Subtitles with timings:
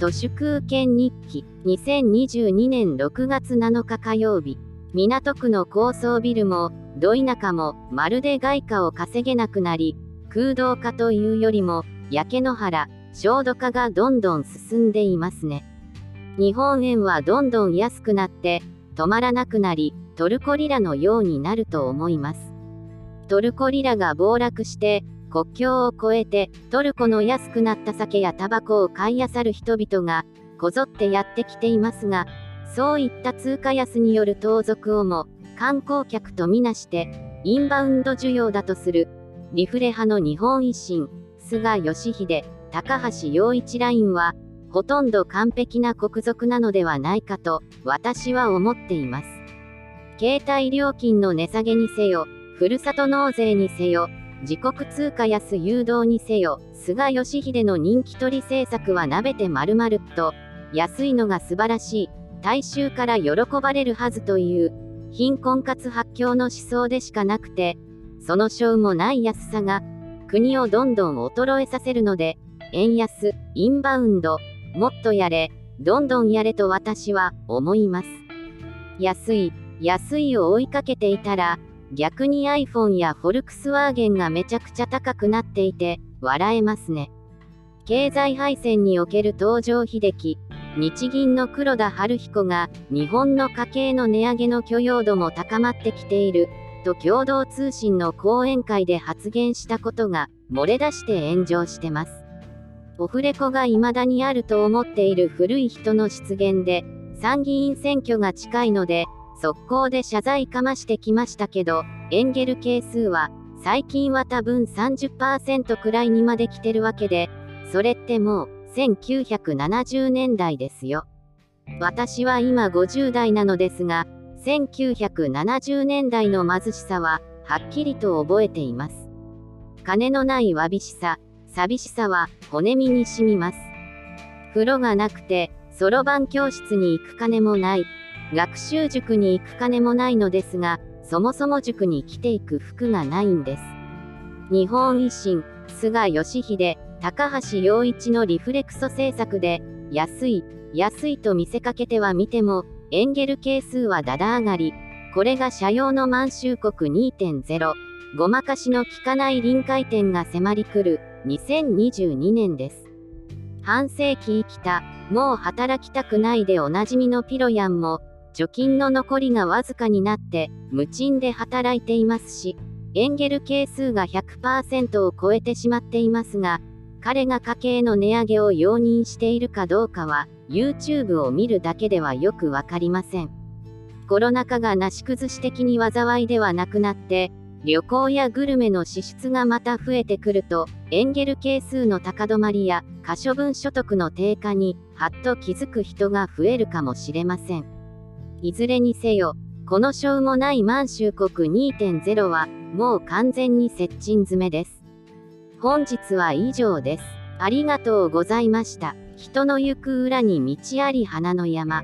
[0.00, 4.56] 都市空権日記2022年6月7日火曜日。
[4.94, 9.98] 港区の高層ビルもど田舎もまるで外貨を稼げなくなり
[10.30, 15.66] 空洞化というよりも焼け野原焦土化がどんどん進んでいますね。
[16.38, 18.62] 日本円はどんどん安くなって
[18.94, 22.54] 止まらなくなりトルコリラのようになると思います。
[23.28, 30.24] トルコリラが暴落して国境を越えてトルコの安くなった酒やタバコを買い漁る人々が
[30.58, 32.26] こぞってやってきていますが
[32.74, 35.26] そういった通貨安による盗賊をも
[35.58, 39.08] 観光客とみなしてインバウンド需要だとする
[39.52, 44.34] リフレ派の日本維新菅義偉高橋洋一ラインは
[44.70, 49.40] ほとんど完璧な国賊なのではないかと私は思っています。
[50.20, 52.26] 携帯料金の値下げにせよ
[52.58, 54.10] ふるさと納税にせよ
[54.42, 60.32] 自国通貨安誘導にせよ、菅義偉の人気取り政策はなべてまるまるっと、
[60.72, 62.10] 安いのが素晴らしい、
[62.40, 63.32] 大衆から喜
[63.62, 64.72] ばれるはずという、
[65.10, 67.76] 貧困かつ発狂の思想でしかなくて、
[68.20, 69.82] そのしょうもない安さが、
[70.28, 72.38] 国をどんどん衰えさせるので、
[72.72, 74.38] 円安、インバウンド、
[74.74, 78.08] もっとやれ、どんどんやれと私は思います。
[78.98, 81.58] 安い、安いを追いかけていたら、
[81.92, 87.10] 逆に iPhone やフォルクスワーゲンがめちゃくちゃ高くなっていて、笑えますね。
[87.84, 90.38] 経済敗戦における東条英機、
[90.76, 96.48] 日銀の黒田晴彦が、日本の家計の値上げの許容度も高まってきている、
[96.84, 102.12] と共同通信の講演会で発言したことが、漏れ出して炎上してます。
[102.98, 106.84] オフレコが未だにあると思っている古い人の失言で、
[107.20, 109.06] 参議院選挙が近いので、
[109.40, 113.30] 速攻で謝罪かましてきましたけど、エンゲル係数は、
[113.64, 117.30] 最近は多分30%くらいにまで来てるわけで、
[117.72, 121.06] それってもう、1970年代ですよ。
[121.80, 124.06] 私は今50代なのですが、
[124.44, 129.08] 1970年代の貧しさは、はっきりと覚えています。
[129.84, 133.58] 金のないわびしさ、寂しさは、骨身に染みます。
[134.52, 137.84] 風呂がなくて、そろばん教室に行く金もない。
[138.34, 143.62] 学習塾に行く金もないのですが、そもそも塾に着ていく服がないんです。
[144.50, 154.74] 日本維新、菅義偉、高橋洋一のリフレクソ政策で、安い、安いと見せかけては見ても、エンゲル係数はだだ上がり、
[155.14, 157.72] これが社用の満州国2.0、
[158.16, 162.90] ごまかしの効かない臨界点が迫り来る、2022年です。
[163.62, 168.00] 半世紀生きた、もう働きたくないでおなじみのピロヤンも、
[168.34, 172.56] 貯金の残りがわずかになって無賃で働いていますし
[172.94, 176.60] エンゲル係数が100%を超えてしまっていますが
[177.00, 183.30] 彼が家計の値上げを容認しているかどうかは YouTube を見るだけではよくわかりません
[184.08, 187.30] コロナ禍がなし崩し的に災いではなくなって
[187.64, 197.79] 旅行やグルメの支出がまた増えてくるとエンゲル係数の高止まりや可処分所得の低下にはっと気づく人が増えるかもしれません。
[198.42, 199.34] いずれにせよ、
[199.66, 204.82] このしょうもない満州国2.0は、もう完全に接近詰めです。
[205.60, 207.04] 本日は以上です。
[207.38, 208.96] ありがとうございました。
[209.16, 211.82] 人の行く裏に道あり花の山。